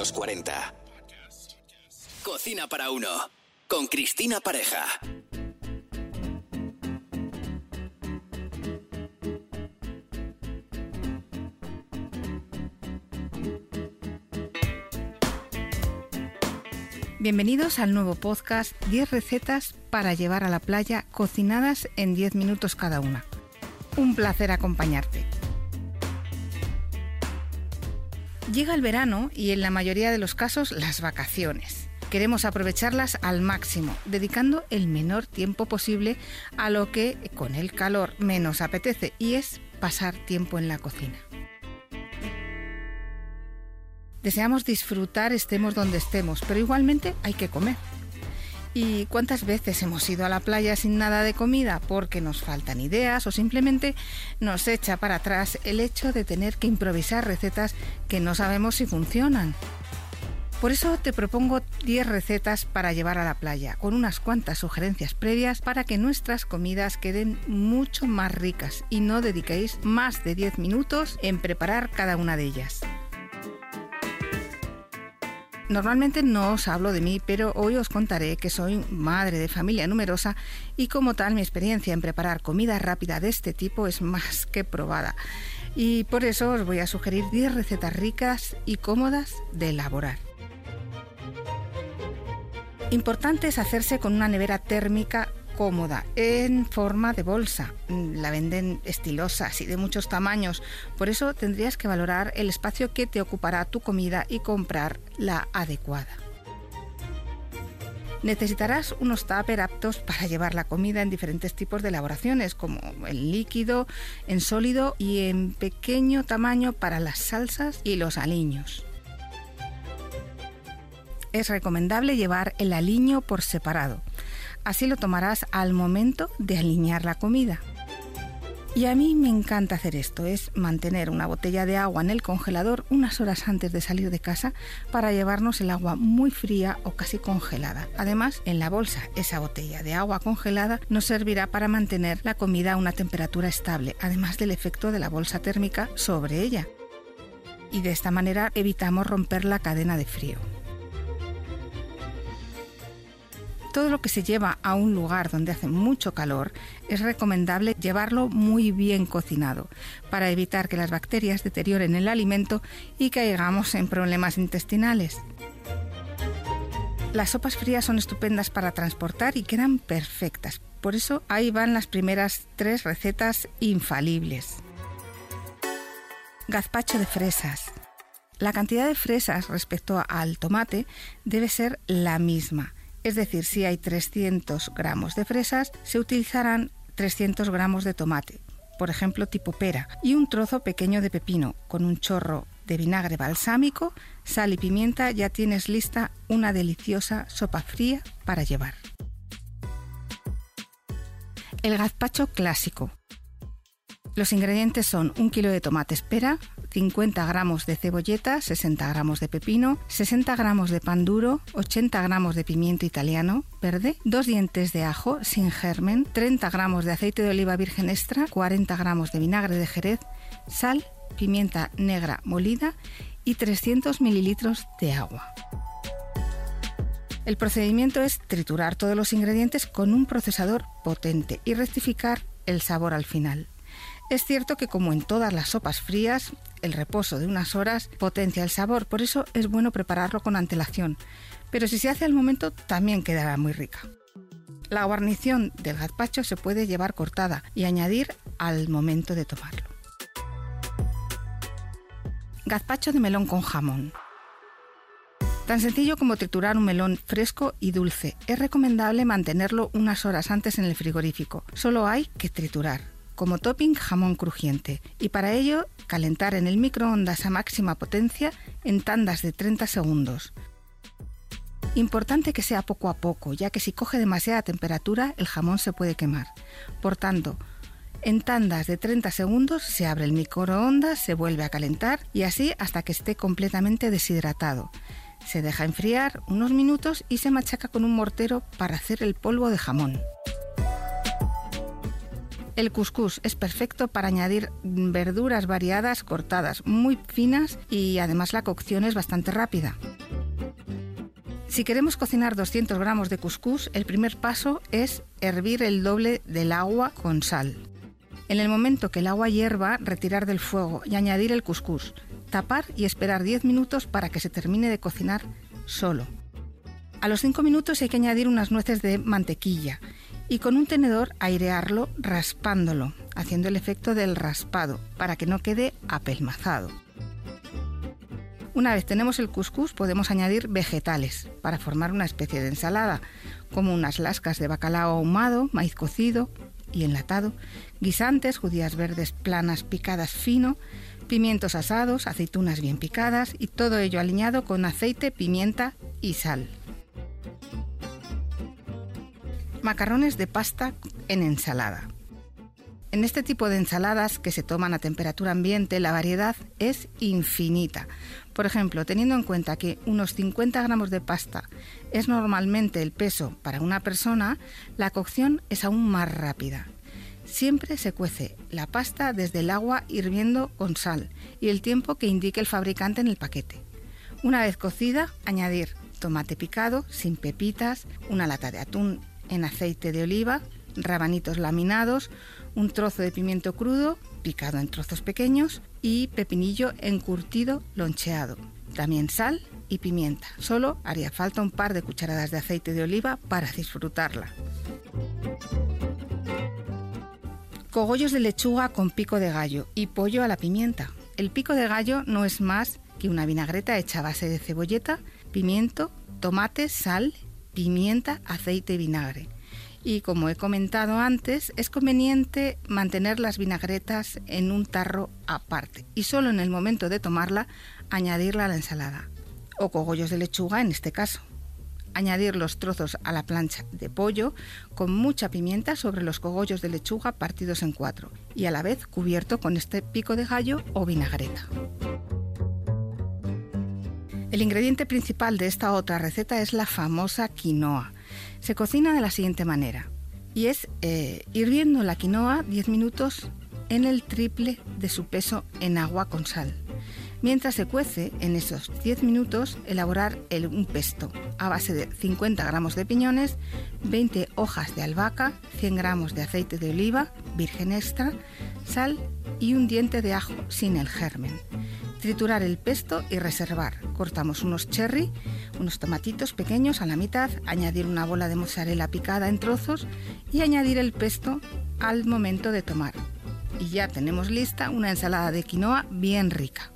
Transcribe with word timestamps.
los 0.00 0.12
40. 0.12 0.74
Cocina 2.22 2.68
para 2.68 2.90
uno. 2.90 3.06
Con 3.68 3.86
Cristina 3.86 4.40
Pareja. 4.40 4.86
Bienvenidos 17.18 17.78
al 17.78 17.92
nuevo 17.92 18.14
podcast 18.14 18.72
10 18.86 19.10
recetas 19.10 19.74
para 19.90 20.14
llevar 20.14 20.44
a 20.44 20.48
la 20.48 20.60
playa 20.60 21.04
cocinadas 21.10 21.90
en 21.96 22.14
10 22.14 22.36
minutos 22.36 22.74
cada 22.74 23.00
una. 23.00 23.26
Un 23.98 24.14
placer 24.14 24.50
acompañarte. 24.50 25.29
Llega 28.52 28.74
el 28.74 28.80
verano 28.80 29.30
y 29.32 29.52
en 29.52 29.60
la 29.60 29.70
mayoría 29.70 30.10
de 30.10 30.18
los 30.18 30.34
casos 30.34 30.72
las 30.72 31.00
vacaciones. 31.00 31.88
Queremos 32.10 32.44
aprovecharlas 32.44 33.16
al 33.22 33.42
máximo, 33.42 33.96
dedicando 34.06 34.64
el 34.70 34.88
menor 34.88 35.26
tiempo 35.26 35.66
posible 35.66 36.16
a 36.56 36.68
lo 36.68 36.90
que 36.90 37.30
con 37.36 37.54
el 37.54 37.72
calor 37.72 38.14
menos 38.18 38.60
apetece 38.60 39.12
y 39.20 39.34
es 39.34 39.60
pasar 39.78 40.16
tiempo 40.26 40.58
en 40.58 40.66
la 40.66 40.78
cocina. 40.78 41.16
Deseamos 44.24 44.64
disfrutar 44.64 45.32
estemos 45.32 45.76
donde 45.76 45.98
estemos, 45.98 46.42
pero 46.46 46.58
igualmente 46.58 47.14
hay 47.22 47.34
que 47.34 47.48
comer. 47.48 47.76
¿Y 48.72 49.06
cuántas 49.06 49.44
veces 49.44 49.82
hemos 49.82 50.08
ido 50.08 50.24
a 50.24 50.28
la 50.28 50.38
playa 50.38 50.76
sin 50.76 50.96
nada 50.96 51.22
de 51.22 51.34
comida 51.34 51.80
porque 51.80 52.20
nos 52.20 52.40
faltan 52.40 52.80
ideas 52.80 53.26
o 53.26 53.32
simplemente 53.32 53.96
nos 54.38 54.68
echa 54.68 54.96
para 54.96 55.16
atrás 55.16 55.58
el 55.64 55.80
hecho 55.80 56.12
de 56.12 56.24
tener 56.24 56.56
que 56.56 56.68
improvisar 56.68 57.26
recetas 57.26 57.74
que 58.06 58.20
no 58.20 58.36
sabemos 58.36 58.76
si 58.76 58.86
funcionan? 58.86 59.54
Por 60.60 60.72
eso 60.72 60.98
te 60.98 61.14
propongo 61.14 61.62
10 61.84 62.06
recetas 62.06 62.66
para 62.66 62.92
llevar 62.92 63.16
a 63.16 63.24
la 63.24 63.34
playa, 63.34 63.76
con 63.76 63.94
unas 63.94 64.20
cuantas 64.20 64.58
sugerencias 64.58 65.14
previas 65.14 65.62
para 65.62 65.84
que 65.84 65.96
nuestras 65.96 66.44
comidas 66.44 66.98
queden 66.98 67.38
mucho 67.46 68.06
más 68.06 68.30
ricas 68.30 68.84
y 68.90 69.00
no 69.00 69.22
dediquéis 69.22 69.78
más 69.82 70.22
de 70.22 70.34
10 70.34 70.58
minutos 70.58 71.18
en 71.22 71.38
preparar 71.38 71.88
cada 71.88 72.18
una 72.18 72.36
de 72.36 72.44
ellas. 72.44 72.82
Normalmente 75.70 76.24
no 76.24 76.54
os 76.54 76.66
hablo 76.66 76.90
de 76.90 77.00
mí, 77.00 77.22
pero 77.24 77.52
hoy 77.54 77.76
os 77.76 77.88
contaré 77.88 78.36
que 78.36 78.50
soy 78.50 78.84
madre 78.90 79.38
de 79.38 79.46
familia 79.46 79.86
numerosa 79.86 80.34
y 80.76 80.88
como 80.88 81.14
tal 81.14 81.36
mi 81.36 81.42
experiencia 81.42 81.94
en 81.94 82.00
preparar 82.00 82.42
comida 82.42 82.76
rápida 82.80 83.20
de 83.20 83.28
este 83.28 83.54
tipo 83.54 83.86
es 83.86 84.02
más 84.02 84.46
que 84.46 84.64
probada. 84.64 85.14
Y 85.76 86.02
por 86.10 86.24
eso 86.24 86.50
os 86.50 86.66
voy 86.66 86.80
a 86.80 86.88
sugerir 86.88 87.22
10 87.30 87.54
recetas 87.54 87.94
ricas 87.94 88.56
y 88.66 88.78
cómodas 88.78 89.32
de 89.52 89.68
elaborar. 89.68 90.18
Importante 92.90 93.46
es 93.46 93.58
hacerse 93.58 94.00
con 94.00 94.14
una 94.14 94.26
nevera 94.26 94.58
térmica 94.58 95.28
cómoda, 95.60 96.06
en 96.16 96.64
forma 96.64 97.12
de 97.12 97.22
bolsa. 97.22 97.74
La 97.90 98.30
venden 98.30 98.80
estilosas 98.84 99.60
y 99.60 99.66
de 99.66 99.76
muchos 99.76 100.08
tamaños. 100.08 100.62
Por 100.96 101.10
eso 101.10 101.34
tendrías 101.34 101.76
que 101.76 101.86
valorar 101.86 102.32
el 102.34 102.48
espacio 102.48 102.94
que 102.94 103.06
te 103.06 103.20
ocupará 103.20 103.66
tu 103.66 103.80
comida 103.80 104.24
y 104.26 104.38
comprar 104.38 105.00
la 105.18 105.48
adecuada. 105.52 106.16
Necesitarás 108.22 108.94
unos 109.00 109.26
tupper 109.26 109.60
aptos 109.60 109.98
para 109.98 110.26
llevar 110.26 110.54
la 110.54 110.64
comida 110.64 111.02
en 111.02 111.10
diferentes 111.10 111.52
tipos 111.52 111.82
de 111.82 111.90
elaboraciones, 111.90 112.54
como 112.54 112.80
en 113.06 113.30
líquido, 113.30 113.86
en 114.28 114.40
sólido 114.40 114.96
y 114.96 115.28
en 115.28 115.52
pequeño 115.52 116.24
tamaño 116.24 116.72
para 116.72 117.00
las 117.00 117.18
salsas 117.18 117.82
y 117.84 117.96
los 117.96 118.16
aliños. 118.16 118.86
Es 121.32 121.50
recomendable 121.50 122.16
llevar 122.16 122.54
el 122.56 122.72
aliño 122.72 123.20
por 123.20 123.42
separado. 123.42 124.00
Así 124.64 124.86
lo 124.86 124.96
tomarás 124.96 125.46
al 125.50 125.72
momento 125.72 126.30
de 126.38 126.58
alinear 126.58 127.04
la 127.04 127.16
comida. 127.16 127.60
Y 128.72 128.86
a 128.86 128.94
mí 128.94 129.16
me 129.16 129.28
encanta 129.28 129.74
hacer 129.74 129.96
esto, 129.96 130.26
es 130.26 130.52
mantener 130.54 131.10
una 131.10 131.26
botella 131.26 131.66
de 131.66 131.76
agua 131.76 132.02
en 132.02 132.10
el 132.10 132.22
congelador 132.22 132.84
unas 132.88 133.20
horas 133.20 133.48
antes 133.48 133.72
de 133.72 133.80
salir 133.80 134.10
de 134.10 134.20
casa 134.20 134.54
para 134.92 135.10
llevarnos 135.10 135.60
el 135.60 135.70
agua 135.70 135.96
muy 135.96 136.30
fría 136.30 136.78
o 136.84 136.92
casi 136.92 137.18
congelada. 137.18 137.88
Además, 137.98 138.42
en 138.44 138.60
la 138.60 138.70
bolsa, 138.70 139.02
esa 139.16 139.40
botella 139.40 139.82
de 139.82 139.94
agua 139.94 140.20
congelada 140.20 140.78
nos 140.88 141.04
servirá 141.04 141.48
para 141.48 141.66
mantener 141.66 142.20
la 142.22 142.34
comida 142.34 142.74
a 142.74 142.76
una 142.76 142.92
temperatura 142.92 143.48
estable, 143.48 143.96
además 144.00 144.38
del 144.38 144.52
efecto 144.52 144.92
de 144.92 145.00
la 145.00 145.08
bolsa 145.08 145.40
térmica 145.40 145.90
sobre 145.96 146.40
ella. 146.40 146.68
Y 147.72 147.82
de 147.82 147.90
esta 147.90 148.12
manera 148.12 148.52
evitamos 148.54 149.04
romper 149.04 149.44
la 149.44 149.58
cadena 149.58 149.96
de 149.96 150.04
frío. 150.04 150.38
Todo 153.72 153.88
lo 153.88 154.00
que 154.00 154.08
se 154.08 154.22
lleva 154.22 154.58
a 154.62 154.74
un 154.74 154.94
lugar 154.94 155.30
donde 155.30 155.52
hace 155.52 155.68
mucho 155.68 156.12
calor 156.12 156.52
es 156.88 157.00
recomendable 157.00 157.76
llevarlo 157.80 158.28
muy 158.28 158.72
bien 158.72 159.06
cocinado 159.06 159.68
para 160.10 160.30
evitar 160.30 160.68
que 160.68 160.76
las 160.76 160.90
bacterias 160.90 161.44
deterioren 161.44 161.94
el 161.94 162.08
alimento 162.08 162.62
y 162.98 163.10
caigamos 163.10 163.74
en 163.74 163.88
problemas 163.88 164.38
intestinales. 164.38 165.18
Las 167.12 167.30
sopas 167.30 167.56
frías 167.56 167.84
son 167.84 167.98
estupendas 167.98 168.50
para 168.50 168.72
transportar 168.72 169.36
y 169.36 169.42
quedan 169.42 169.78
perfectas. 169.78 170.60
Por 170.80 170.94
eso 170.94 171.22
ahí 171.28 171.50
van 171.50 171.74
las 171.74 171.86
primeras 171.86 172.46
tres 172.56 172.84
recetas 172.84 173.48
infalibles. 173.58 174.56
Gazpacho 176.48 176.98
de 176.98 177.06
fresas. 177.06 177.72
La 178.38 178.52
cantidad 178.52 178.86
de 178.86 178.94
fresas 178.94 179.48
respecto 179.48 180.02
al 180.08 180.38
tomate 180.38 180.86
debe 181.24 181.48
ser 181.48 181.78
la 181.86 182.18
misma 182.18 182.74
es 183.02 183.14
decir, 183.14 183.44
si 183.44 183.64
hay 183.64 183.78
300 183.78 184.72
gramos 184.74 185.14
de 185.14 185.24
fresas, 185.24 185.72
se 185.82 185.98
utilizarán 185.98 186.70
300 186.94 187.50
gramos 187.50 187.84
de 187.84 187.94
tomate, 187.94 188.40
por 188.78 188.90
ejemplo 188.90 189.26
tipo 189.26 189.52
pera, 189.52 189.88
y 190.02 190.14
un 190.14 190.28
trozo 190.28 190.60
pequeño 190.60 191.00
de 191.00 191.10
pepino, 191.10 191.54
con 191.68 191.84
un 191.84 191.98
chorro 191.98 192.46
de 192.66 192.76
vinagre 192.76 193.16
balsámico, 193.16 193.94
sal 194.24 194.52
y 194.52 194.56
pimienta, 194.56 195.10
ya 195.10 195.28
tienes 195.30 195.68
lista 195.68 196.10
una 196.28 196.52
deliciosa 196.52 197.28
sopa 197.28 197.62
fría 197.62 198.02
para 198.24 198.42
llevar. 198.42 198.74
El 201.62 201.76
gazpacho 201.76 202.26
clásico. 202.28 202.90
Los 204.14 204.32
ingredientes 204.32 204.86
son 204.86 205.12
un 205.18 205.30
kilo 205.30 205.50
de 205.50 205.60
tomate 205.60 205.94
espera, 205.94 206.38
50 206.70 207.26
gramos 207.26 207.66
de 207.66 207.76
cebolleta, 207.76 208.40
60 208.40 208.88
gramos 208.88 209.20
de 209.20 209.28
pepino, 209.28 209.78
60 209.88 210.36
gramos 210.36 210.70
de 210.70 210.80
pan 210.80 211.04
duro, 211.04 211.40
80 211.52 212.00
gramos 212.02 212.34
de 212.34 212.44
pimiento 212.44 212.86
italiano 212.86 213.44
verde, 213.60 213.96
2 214.04 214.26
dientes 214.26 214.72
de 214.72 214.84
ajo 214.84 215.18
sin 215.22 215.50
germen, 215.50 216.06
30 216.12 216.48
gramos 216.50 216.84
de 216.84 216.92
aceite 216.92 217.22
de 217.22 217.30
oliva 217.30 217.56
virgen 217.56 217.90
extra, 217.90 218.26
40 218.28 218.76
gramos 218.76 219.12
de 219.12 219.18
vinagre 219.18 219.56
de 219.56 219.66
jerez, 219.66 220.00
sal, 220.48 220.84
pimienta 221.18 221.70
negra 221.76 222.20
molida 222.24 222.74
y 223.24 223.34
300 223.34 224.00
mililitros 224.00 224.66
de 224.80 224.92
agua. 224.92 225.34
El 227.26 227.36
procedimiento 227.36 228.02
es 228.02 228.18
triturar 228.18 228.76
todos 228.76 228.96
los 228.96 229.12
ingredientes 229.12 229.66
con 229.66 229.92
un 229.92 230.06
procesador 230.06 230.64
potente 230.82 231.40
y 231.44 231.54
rectificar 231.54 232.22
el 232.46 232.60
sabor 232.60 232.94
al 232.94 233.04
final. 233.04 233.48
Es 234.10 234.24
cierto 234.24 234.56
que 234.56 234.66
como 234.66 234.92
en 234.92 235.02
todas 235.02 235.32
las 235.32 235.50
sopas 235.50 235.80
frías, 235.80 236.32
el 236.62 236.72
reposo 236.72 237.20
de 237.20 237.28
unas 237.28 237.54
horas 237.54 237.88
potencia 237.96 238.42
el 238.42 238.50
sabor, 238.50 238.86
por 238.86 239.02
eso 239.02 239.24
es 239.34 239.46
bueno 239.46 239.70
prepararlo 239.70 240.18
con 240.18 240.34
antelación, 240.34 240.98
pero 241.52 241.68
si 241.68 241.78
se 241.78 241.88
hace 241.88 242.06
al 242.06 242.12
momento 242.12 242.50
también 242.50 243.04
quedará 243.04 243.36
muy 243.36 243.52
rica. 243.52 243.78
La 244.68 244.82
guarnición 244.82 245.52
del 245.62 245.76
gazpacho 245.76 246.24
se 246.24 246.36
puede 246.36 246.66
llevar 246.66 246.94
cortada 246.94 247.44
y 247.54 247.64
añadir 247.64 248.08
al 248.38 248.68
momento 248.68 249.14
de 249.14 249.24
tomarlo. 249.24 249.62
Gazpacho 252.46 252.92
de 252.92 252.98
melón 252.98 253.26
con 253.26 253.42
jamón. 253.42 253.92
Tan 255.46 255.60
sencillo 255.60 255.96
como 255.96 256.16
triturar 256.16 256.56
un 256.56 256.64
melón 256.64 256.96
fresco 256.96 257.54
y 257.60 257.70
dulce. 257.70 258.16
Es 258.26 258.40
recomendable 258.40 259.04
mantenerlo 259.04 259.70
unas 259.72 260.04
horas 260.04 260.32
antes 260.32 260.58
en 260.58 260.64
el 260.64 260.74
frigorífico. 260.74 261.44
Solo 261.54 261.86
hay 261.86 262.06
que 262.06 262.28
triturar 262.28 262.99
como 263.20 263.36
topping 263.36 263.74
jamón 263.74 264.14
crujiente 264.14 264.80
y 264.98 265.10
para 265.10 265.32
ello 265.32 265.66
calentar 265.86 266.34
en 266.34 266.46
el 266.46 266.56
microondas 266.56 267.26
a 267.26 267.28
máxima 267.28 267.74
potencia 267.74 268.32
en 268.64 268.80
tandas 268.80 269.20
de 269.20 269.34
30 269.34 269.66
segundos. 269.66 270.32
Importante 271.74 272.32
que 272.32 272.40
sea 272.40 272.62
poco 272.62 272.88
a 272.88 272.94
poco, 272.94 273.34
ya 273.34 273.50
que 273.50 273.60
si 273.60 273.72
coge 273.72 273.98
demasiada 273.98 274.40
temperatura 274.40 275.12
el 275.18 275.26
jamón 275.26 275.58
se 275.58 275.74
puede 275.74 275.96
quemar. 275.96 276.28
Por 276.80 276.96
tanto, 276.96 277.36
en 278.00 278.22
tandas 278.22 278.66
de 278.66 278.78
30 278.78 279.10
segundos 279.10 279.64
se 279.64 279.84
abre 279.84 280.06
el 280.06 280.12
microondas, 280.12 280.98
se 280.98 281.12
vuelve 281.12 281.44
a 281.44 281.50
calentar 281.50 282.00
y 282.14 282.22
así 282.22 282.54
hasta 282.58 282.82
que 282.82 282.92
esté 282.92 283.16
completamente 283.16 283.90
deshidratado. 283.90 284.70
Se 285.26 285.42
deja 285.42 285.66
enfriar 285.66 286.22
unos 286.26 286.52
minutos 286.52 287.04
y 287.10 287.18
se 287.18 287.30
machaca 287.30 287.68
con 287.68 287.84
un 287.84 287.94
mortero 287.94 288.42
para 288.56 288.76
hacer 288.76 289.02
el 289.02 289.12
polvo 289.12 289.50
de 289.50 289.58
jamón. 289.58 290.00
El 292.60 292.72
couscous 292.72 293.20
es 293.22 293.36
perfecto 293.36 293.88
para 293.88 294.08
añadir 294.08 294.50
verduras 294.62 295.46
variadas 295.46 296.04
cortadas, 296.04 296.62
muy 296.66 296.98
finas 297.08 297.58
y 297.70 297.96
además 298.00 298.34
la 298.34 298.42
cocción 298.42 298.84
es 298.84 298.92
bastante 298.92 299.30
rápida. 299.30 299.78
Si 301.48 301.64
queremos 301.64 301.96
cocinar 301.96 302.36
200 302.36 302.78
gramos 302.78 303.08
de 303.08 303.16
couscous, 303.16 303.70
el 303.72 303.86
primer 303.86 304.18
paso 304.18 304.60
es 304.72 305.04
hervir 305.22 305.62
el 305.62 305.82
doble 305.82 306.20
del 306.26 306.52
agua 306.52 306.90
con 306.90 307.22
sal. 307.22 307.56
En 308.28 308.40
el 308.40 308.50
momento 308.50 308.90
que 308.90 308.98
el 308.98 309.06
agua 309.06 309.30
hierva, 309.30 309.78
retirar 309.78 310.26
del 310.26 310.38
fuego 310.38 310.82
y 310.84 310.96
añadir 310.96 311.32
el 311.32 311.42
couscous, 311.42 311.94
tapar 312.28 312.66
y 312.76 312.84
esperar 312.84 313.22
10 313.22 313.44
minutos 313.44 313.86
para 313.86 314.10
que 314.10 314.20
se 314.20 314.28
termine 314.28 314.68
de 314.68 314.78
cocinar 314.78 315.22
solo. 315.64 316.06
A 317.00 317.08
los 317.08 317.22
5 317.22 317.42
minutos 317.42 317.80
hay 317.80 317.88
que 317.88 317.96
añadir 317.96 318.28
unas 318.28 318.50
nueces 318.50 318.82
de 318.82 318.98
mantequilla 318.98 319.80
y 320.30 320.38
con 320.38 320.56
un 320.56 320.64
tenedor 320.64 321.12
airearlo 321.18 321.90
raspándolo, 321.98 322.94
haciendo 323.16 323.48
el 323.48 323.56
efecto 323.56 323.96
del 323.96 324.14
raspado 324.14 324.80
para 324.96 325.16
que 325.16 325.26
no 325.26 325.40
quede 325.40 325.74
apelmazado. 325.88 326.70
Una 328.54 328.74
vez 328.74 328.86
tenemos 328.86 329.18
el 329.18 329.28
couscous 329.28 329.72
podemos 329.72 330.10
añadir 330.10 330.46
vegetales 330.46 331.28
para 331.42 331.58
formar 331.58 331.90
una 331.92 332.04
especie 332.04 332.40
de 332.40 332.48
ensalada, 332.48 333.00
como 333.52 333.74
unas 333.74 333.98
lascas 333.98 334.38
de 334.38 334.46
bacalao 334.46 334.98
ahumado, 334.98 335.48
maíz 335.52 335.74
cocido 335.74 336.30
y 336.72 336.84
enlatado, 336.84 337.32
guisantes, 337.80 338.38
judías 338.38 338.76
verdes 338.76 339.10
planas 339.10 339.64
picadas 339.64 340.10
fino, 340.10 340.58
pimientos 341.08 341.56
asados, 341.56 342.06
aceitunas 342.06 342.60
bien 342.60 342.78
picadas 342.78 343.34
y 343.36 343.48
todo 343.48 343.78
ello 343.78 343.98
aliñado 343.98 344.44
con 344.44 344.64
aceite, 344.64 345.10
pimienta 345.10 345.74
y 346.00 346.14
sal. 346.14 346.48
Macarrones 349.70 350.16
de 350.16 350.26
pasta 350.26 350.74
en 351.06 351.22
ensalada. 351.22 351.86
En 352.90 353.04
este 353.04 353.22
tipo 353.22 353.48
de 353.48 353.56
ensaladas 353.56 354.18
que 354.18 354.32
se 354.32 354.42
toman 354.42 354.74
a 354.74 354.80
temperatura 354.80 355.30
ambiente, 355.30 355.78
la 355.78 355.92
variedad 355.92 356.34
es 356.58 356.88
infinita. 356.98 357.86
Por 358.32 358.46
ejemplo, 358.46 358.84
teniendo 358.84 359.14
en 359.14 359.22
cuenta 359.22 359.54
que 359.54 359.78
unos 359.86 360.14
50 360.14 360.60
gramos 360.60 360.90
de 360.90 361.00
pasta 361.00 361.48
es 361.92 362.08
normalmente 362.08 362.82
el 362.82 362.90
peso 362.90 363.38
para 363.42 363.60
una 363.60 363.78
persona, 363.78 364.38
la 364.76 364.90
cocción 364.90 365.40
es 365.50 365.64
aún 365.64 365.88
más 365.88 366.12
rápida. 366.12 366.66
Siempre 367.24 367.76
se 367.76 367.92
cuece 367.92 368.36
la 368.50 368.66
pasta 368.66 369.12
desde 369.12 369.38
el 369.38 369.50
agua 369.50 369.84
hirviendo 369.86 370.48
con 370.56 370.74
sal 370.74 371.10
y 371.40 371.50
el 371.50 371.62
tiempo 371.62 371.94
que 371.94 372.08
indique 372.08 372.40
el 372.40 372.46
fabricante 372.46 373.02
en 373.02 373.06
el 373.06 373.18
paquete. 373.18 373.62
Una 374.24 374.42
vez 374.42 374.56
cocida, 374.56 375.14
añadir 375.26 375.76
tomate 376.00 376.34
picado, 376.34 376.84
sin 376.88 377.14
pepitas, 377.14 377.86
una 378.08 378.26
lata 378.26 378.50
de 378.50 378.58
atún 378.58 379.00
en 379.30 379.44
aceite 379.44 379.92
de 379.92 380.02
oliva, 380.02 380.42
rabanitos 380.76 381.38
laminados, 381.38 382.10
un 382.54 382.68
trozo 382.70 383.02
de 383.02 383.12
pimiento 383.12 383.54
crudo 383.54 383.98
picado 384.22 384.58
en 384.58 384.68
trozos 384.68 385.00
pequeños 385.00 385.62
y 385.82 386.08
pepinillo 386.08 386.72
encurtido 386.78 387.62
loncheado. 387.74 388.36
También 388.74 389.08
sal 389.08 389.40
y 389.68 389.78
pimienta. 389.78 390.28
Solo 390.38 390.78
haría 390.84 391.10
falta 391.10 391.42
un 391.42 391.50
par 391.50 391.74
de 391.74 391.82
cucharadas 391.82 392.30
de 392.30 392.38
aceite 392.38 392.72
de 392.72 392.82
oliva 392.82 393.16
para 393.16 393.50
disfrutarla. 393.50 394.32
Cogollos 397.70 398.12
de 398.12 398.20
lechuga 398.20 398.68
con 398.70 398.90
pico 398.90 399.20
de 399.20 399.30
gallo 399.30 399.68
y 399.74 399.86
pollo 399.86 400.22
a 400.22 400.28
la 400.28 400.36
pimienta. 400.36 400.90
El 401.16 401.30
pico 401.30 401.54
de 401.54 401.68
gallo 401.68 402.02
no 402.06 402.24
es 402.24 402.40
más 402.40 402.80
que 402.98 403.08
una 403.08 403.26
vinagreta 403.26 403.78
hecha 403.78 404.00
a 404.00 404.02
base 404.02 404.28
de 404.28 404.38
cebolleta, 404.38 404.98
pimiento, 405.32 405.90
tomate, 406.20 406.68
sal, 406.68 407.14
pimienta, 407.52 408.20
aceite 408.24 408.74
y 408.74 408.78
vinagre 408.78 409.28
y 409.82 410.02
como 410.02 410.28
he 410.28 410.36
comentado 410.36 410.98
antes, 410.98 411.52
es 411.56 411.70
conveniente 411.70 412.58
mantener 412.68 413.18
las 413.18 413.38
vinagretas 413.38 414.20
en 414.26 414.52
un 414.52 414.66
tarro 414.66 415.10
aparte 415.26 415.86
y 415.94 416.02
solo 416.04 416.30
en 416.30 416.40
el 416.40 416.50
momento 416.50 416.88
de 416.88 417.00
tomarla 417.00 417.48
añadirla 417.88 418.44
a 418.44 418.48
la 418.48 418.56
ensalada 418.56 419.08
o 419.58 419.70
cogollos 419.70 420.10
de 420.10 420.18
lechuga 420.18 420.60
en 420.60 420.70
este 420.70 420.92
caso. 420.92 421.20
Añadir 421.92 422.36
los 422.36 422.58
trozos 422.58 422.96
a 423.02 423.10
la 423.10 423.24
plancha 423.24 423.64
de 423.72 423.90
pollo 423.90 424.32
con 424.74 424.94
mucha 424.94 425.30
pimienta 425.30 425.74
sobre 425.74 426.02
los 426.02 426.20
cogollos 426.20 426.60
de 426.60 426.68
lechuga 426.68 427.12
partidos 427.12 427.62
en 427.62 427.72
cuatro 427.72 428.12
y 428.34 428.44
a 428.44 428.52
la 428.52 428.62
vez 428.62 428.86
cubierto 428.86 429.40
con 429.40 429.56
este 429.56 429.82
pico 429.82 430.14
de 430.14 430.24
gallo 430.24 430.62
o 430.72 430.86
vinagreta. 430.86 431.48
El 434.30 434.42
ingrediente 434.42 434.86
principal 434.86 435.38
de 435.38 435.46
esta 435.46 435.72
otra 435.72 435.98
receta 435.98 436.40
es 436.40 436.52
la 436.52 436.66
famosa 436.66 437.28
quinoa 437.28 437.92
se 438.40 438.54
cocina 438.54 438.94
de 438.94 439.00
la 439.00 439.10
siguiente 439.10 439.44
manera 439.44 439.90
y 440.34 440.46
es 440.46 440.68
eh, 440.82 441.24
hirviendo 441.32 441.82
la 441.82 441.96
quinoa 441.96 442.42
10 442.42 442.68
minutos 442.68 443.30
en 443.68 443.84
el 443.84 444.02
triple 444.02 444.58
de 444.78 444.88
su 444.88 445.04
peso 445.04 445.44
en 445.60 445.78
agua 445.78 446.08
con 446.08 446.26
sal. 446.26 446.54
Mientras 447.22 447.54
se 447.54 447.66
cuece, 447.66 448.12
en 448.20 448.34
esos 448.34 448.72
10 448.82 449.02
minutos, 449.02 449.58
elaborar 449.66 450.18
un 450.50 450.64
pesto 450.64 451.12
a 451.38 451.50
base 451.50 451.74
de 451.74 451.92
50 451.92 452.42
gramos 452.44 452.74
de 452.76 452.86
piñones, 452.86 453.36
20 453.84 454.28
hojas 454.36 454.74
de 454.74 454.82
albahaca, 454.82 455.34
100 455.58 455.76
gramos 455.76 456.14
de 456.14 456.22
aceite 456.22 456.56
de 456.56 456.70
oliva, 456.70 457.12
virgen 457.36 457.72
extra, 457.72 458.12
sal 458.64 458.98
y 459.38 459.54
un 459.54 459.68
diente 459.68 460.00
de 460.00 460.14
ajo 460.14 460.32
sin 460.48 460.78
el 460.78 460.88
germen. 460.88 461.38
Triturar 462.00 462.42
el 462.42 462.56
pesto 462.56 463.04
y 463.10 463.18
reservar. 463.18 463.74
Cortamos 463.92 464.42
unos 464.42 464.70
cherry, 464.70 465.12
unos 465.58 465.78
tomatitos 465.78 466.32
pequeños 466.32 466.80
a 466.80 466.86
la 466.86 466.96
mitad, 466.96 467.30
añadir 467.44 467.84
una 467.86 468.06
bola 468.06 468.28
de 468.28 468.36
mozzarella 468.36 468.88
picada 468.88 469.28
en 469.28 469.38
trozos 469.38 469.86
y 470.32 470.40
añadir 470.40 470.78
el 470.78 470.92
pesto 470.92 471.40
al 471.78 472.06
momento 472.06 472.52
de 472.52 472.62
tomar. 472.62 472.94
Y 473.58 473.68
ya 473.68 473.86
tenemos 473.86 474.30
lista 474.30 474.70
una 474.70 474.88
ensalada 474.88 475.30
de 475.30 475.42
quinoa 475.42 475.84
bien 475.90 476.30
rica. 476.30 476.72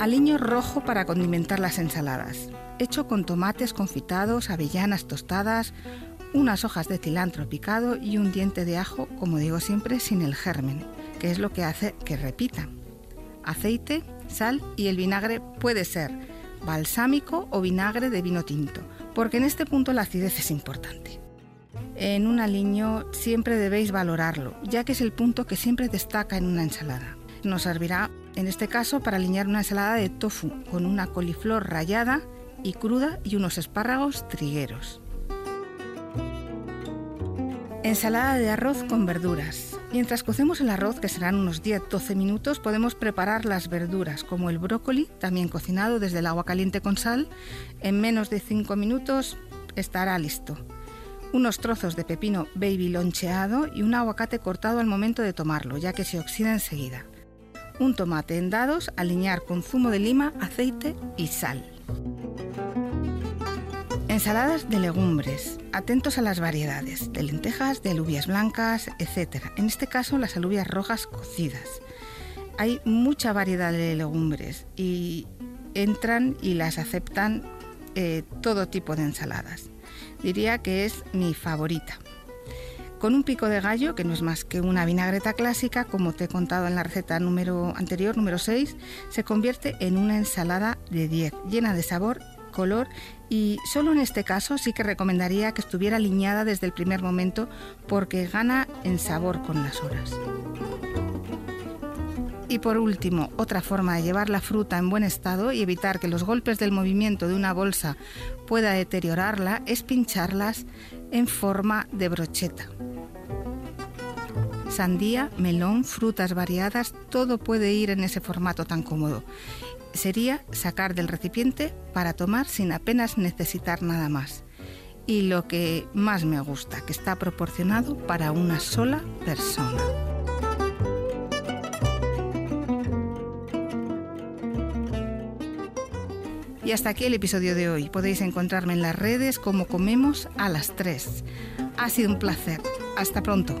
Aliño 0.00 0.36
rojo 0.36 0.82
para 0.82 1.04
condimentar 1.04 1.60
las 1.60 1.78
ensaladas, 1.78 2.48
hecho 2.80 3.06
con 3.06 3.24
tomates 3.24 3.74
confitados, 3.74 4.50
avellanas 4.50 5.06
tostadas, 5.06 5.72
unas 6.34 6.64
hojas 6.64 6.88
de 6.88 6.98
cilantro 6.98 7.48
picado 7.48 7.96
y 7.96 8.18
un 8.18 8.32
diente 8.32 8.64
de 8.64 8.78
ajo, 8.78 9.06
como 9.20 9.38
digo 9.38 9.60
siempre, 9.60 10.00
sin 10.00 10.22
el 10.22 10.34
germen 10.34 10.84
que 11.22 11.30
es 11.30 11.38
lo 11.38 11.52
que 11.52 11.62
hace 11.62 11.94
que 12.04 12.16
repita. 12.16 12.68
Aceite, 13.44 14.02
sal 14.26 14.60
y 14.76 14.88
el 14.88 14.96
vinagre 14.96 15.40
puede 15.60 15.84
ser 15.84 16.10
balsámico 16.66 17.46
o 17.52 17.60
vinagre 17.60 18.10
de 18.10 18.22
vino 18.22 18.44
tinto, 18.44 18.80
porque 19.14 19.36
en 19.36 19.44
este 19.44 19.64
punto 19.64 19.92
la 19.92 20.02
acidez 20.02 20.36
es 20.40 20.50
importante. 20.50 21.20
En 21.94 22.26
un 22.26 22.40
aliño 22.40 23.06
siempre 23.12 23.56
debéis 23.56 23.92
valorarlo, 23.92 24.56
ya 24.64 24.82
que 24.82 24.92
es 24.92 25.00
el 25.00 25.12
punto 25.12 25.46
que 25.46 25.54
siempre 25.54 25.88
destaca 25.88 26.36
en 26.36 26.44
una 26.44 26.64
ensalada. 26.64 27.16
Nos 27.44 27.62
servirá, 27.62 28.10
en 28.34 28.48
este 28.48 28.66
caso, 28.66 28.98
para 28.98 29.16
aliñar 29.16 29.46
una 29.46 29.60
ensalada 29.60 29.94
de 29.94 30.08
tofu 30.08 30.50
con 30.72 30.86
una 30.86 31.06
coliflor 31.06 31.70
rallada 31.70 32.20
y 32.64 32.72
cruda 32.72 33.20
y 33.22 33.36
unos 33.36 33.58
espárragos 33.58 34.26
trigueros. 34.26 35.00
Ensalada 37.84 38.38
de 38.38 38.50
arroz 38.50 38.82
con 38.88 39.06
verduras. 39.06 39.78
Mientras 39.92 40.22
cocemos 40.22 40.62
el 40.62 40.70
arroz, 40.70 41.00
que 41.00 41.08
serán 41.10 41.34
unos 41.34 41.62
10-12 41.62 42.16
minutos, 42.16 42.58
podemos 42.60 42.94
preparar 42.94 43.44
las 43.44 43.68
verduras, 43.68 44.24
como 44.24 44.48
el 44.48 44.58
brócoli, 44.58 45.06
también 45.20 45.48
cocinado 45.48 46.00
desde 46.00 46.20
el 46.20 46.26
agua 46.26 46.46
caliente 46.46 46.80
con 46.80 46.96
sal. 46.96 47.28
En 47.80 48.00
menos 48.00 48.30
de 48.30 48.40
5 48.40 48.74
minutos 48.74 49.36
estará 49.76 50.18
listo. 50.18 50.56
Unos 51.34 51.58
trozos 51.58 51.94
de 51.94 52.04
pepino 52.04 52.46
baby 52.54 52.88
loncheado 52.88 53.66
y 53.66 53.82
un 53.82 53.94
aguacate 53.94 54.38
cortado 54.38 54.80
al 54.80 54.86
momento 54.86 55.20
de 55.20 55.34
tomarlo, 55.34 55.76
ya 55.76 55.92
que 55.92 56.04
se 56.04 56.18
oxida 56.18 56.54
enseguida. 56.54 57.04
Un 57.78 57.94
tomate 57.94 58.38
en 58.38 58.48
dados, 58.48 58.90
alinear 58.96 59.44
con 59.44 59.62
zumo 59.62 59.90
de 59.90 59.98
lima, 59.98 60.32
aceite 60.40 60.96
y 61.18 61.26
sal. 61.26 61.70
Ensaladas 64.12 64.68
de 64.68 64.78
legumbres. 64.78 65.58
Atentos 65.72 66.18
a 66.18 66.20
las 66.20 66.38
variedades, 66.38 67.14
de 67.14 67.22
lentejas, 67.22 67.82
de 67.82 67.92
alubias 67.92 68.26
blancas, 68.26 68.90
etc. 68.98 69.46
En 69.56 69.64
este 69.64 69.86
caso, 69.86 70.18
las 70.18 70.36
alubias 70.36 70.68
rojas 70.68 71.06
cocidas. 71.06 71.80
Hay 72.58 72.82
mucha 72.84 73.32
variedad 73.32 73.72
de 73.72 73.96
legumbres 73.96 74.66
y 74.76 75.28
entran 75.72 76.36
y 76.42 76.52
las 76.52 76.76
aceptan 76.76 77.42
eh, 77.94 78.22
todo 78.42 78.68
tipo 78.68 78.96
de 78.96 79.04
ensaladas. 79.04 79.70
Diría 80.22 80.58
que 80.58 80.84
es 80.84 81.04
mi 81.14 81.32
favorita. 81.32 81.98
Con 82.98 83.14
un 83.14 83.22
pico 83.22 83.46
de 83.46 83.62
gallo, 83.62 83.94
que 83.94 84.04
no 84.04 84.12
es 84.12 84.20
más 84.20 84.44
que 84.44 84.60
una 84.60 84.84
vinagreta 84.84 85.32
clásica, 85.32 85.86
como 85.86 86.12
te 86.12 86.24
he 86.24 86.28
contado 86.28 86.66
en 86.66 86.74
la 86.74 86.82
receta 86.82 87.18
número 87.18 87.72
anterior, 87.78 88.14
número 88.18 88.36
6, 88.36 88.76
se 89.08 89.24
convierte 89.24 89.74
en 89.80 89.96
una 89.96 90.18
ensalada 90.18 90.76
de 90.90 91.08
10, 91.08 91.32
llena 91.48 91.72
de 91.72 91.82
sabor 91.82 92.20
color 92.52 92.86
y 93.32 93.58
solo 93.64 93.92
en 93.92 93.98
este 93.98 94.24
caso 94.24 94.58
sí 94.58 94.74
que 94.74 94.82
recomendaría 94.82 95.52
que 95.52 95.62
estuviera 95.62 95.96
alineada 95.96 96.44
desde 96.44 96.66
el 96.66 96.74
primer 96.74 97.00
momento 97.00 97.48
porque 97.88 98.26
gana 98.26 98.68
en 98.84 98.98
sabor 98.98 99.40
con 99.40 99.62
las 99.62 99.82
horas. 99.82 100.12
Y 102.50 102.58
por 102.58 102.76
último, 102.76 103.30
otra 103.38 103.62
forma 103.62 103.96
de 103.96 104.02
llevar 104.02 104.28
la 104.28 104.42
fruta 104.42 104.76
en 104.76 104.90
buen 104.90 105.02
estado 105.02 105.50
y 105.50 105.62
evitar 105.62 105.98
que 105.98 106.08
los 106.08 106.24
golpes 106.24 106.58
del 106.58 106.72
movimiento 106.72 107.26
de 107.26 107.34
una 107.34 107.54
bolsa 107.54 107.96
pueda 108.46 108.72
deteriorarla 108.72 109.62
es 109.64 109.82
pincharlas 109.82 110.66
en 111.10 111.26
forma 111.26 111.88
de 111.90 112.10
brocheta. 112.10 112.68
Sandía, 114.68 115.30
melón, 115.38 115.84
frutas 115.84 116.34
variadas, 116.34 116.92
todo 117.08 117.38
puede 117.38 117.72
ir 117.72 117.88
en 117.88 118.04
ese 118.04 118.20
formato 118.20 118.66
tan 118.66 118.82
cómodo. 118.82 119.24
Sería 119.94 120.44
sacar 120.52 120.94
del 120.94 121.08
recipiente 121.08 121.74
para 121.92 122.12
tomar 122.14 122.46
sin 122.46 122.72
apenas 122.72 123.18
necesitar 123.18 123.82
nada 123.82 124.08
más. 124.08 124.44
Y 125.06 125.22
lo 125.22 125.48
que 125.48 125.86
más 125.94 126.24
me 126.24 126.40
gusta, 126.40 126.80
que 126.84 126.92
está 126.92 127.16
proporcionado 127.16 127.96
para 128.06 128.32
una 128.32 128.60
sola 128.60 129.02
persona. 129.24 129.82
Y 136.64 136.70
hasta 136.70 136.90
aquí 136.90 137.04
el 137.04 137.14
episodio 137.14 137.54
de 137.54 137.68
hoy. 137.68 137.88
Podéis 137.88 138.20
encontrarme 138.20 138.72
en 138.72 138.82
las 138.82 138.94
redes 138.94 139.38
como 139.38 139.66
comemos 139.66 140.28
a 140.38 140.48
las 140.48 140.74
3. 140.76 141.24
Ha 141.76 141.90
sido 141.90 142.12
un 142.12 142.18
placer. 142.18 142.60
Hasta 142.96 143.22
pronto. 143.22 143.60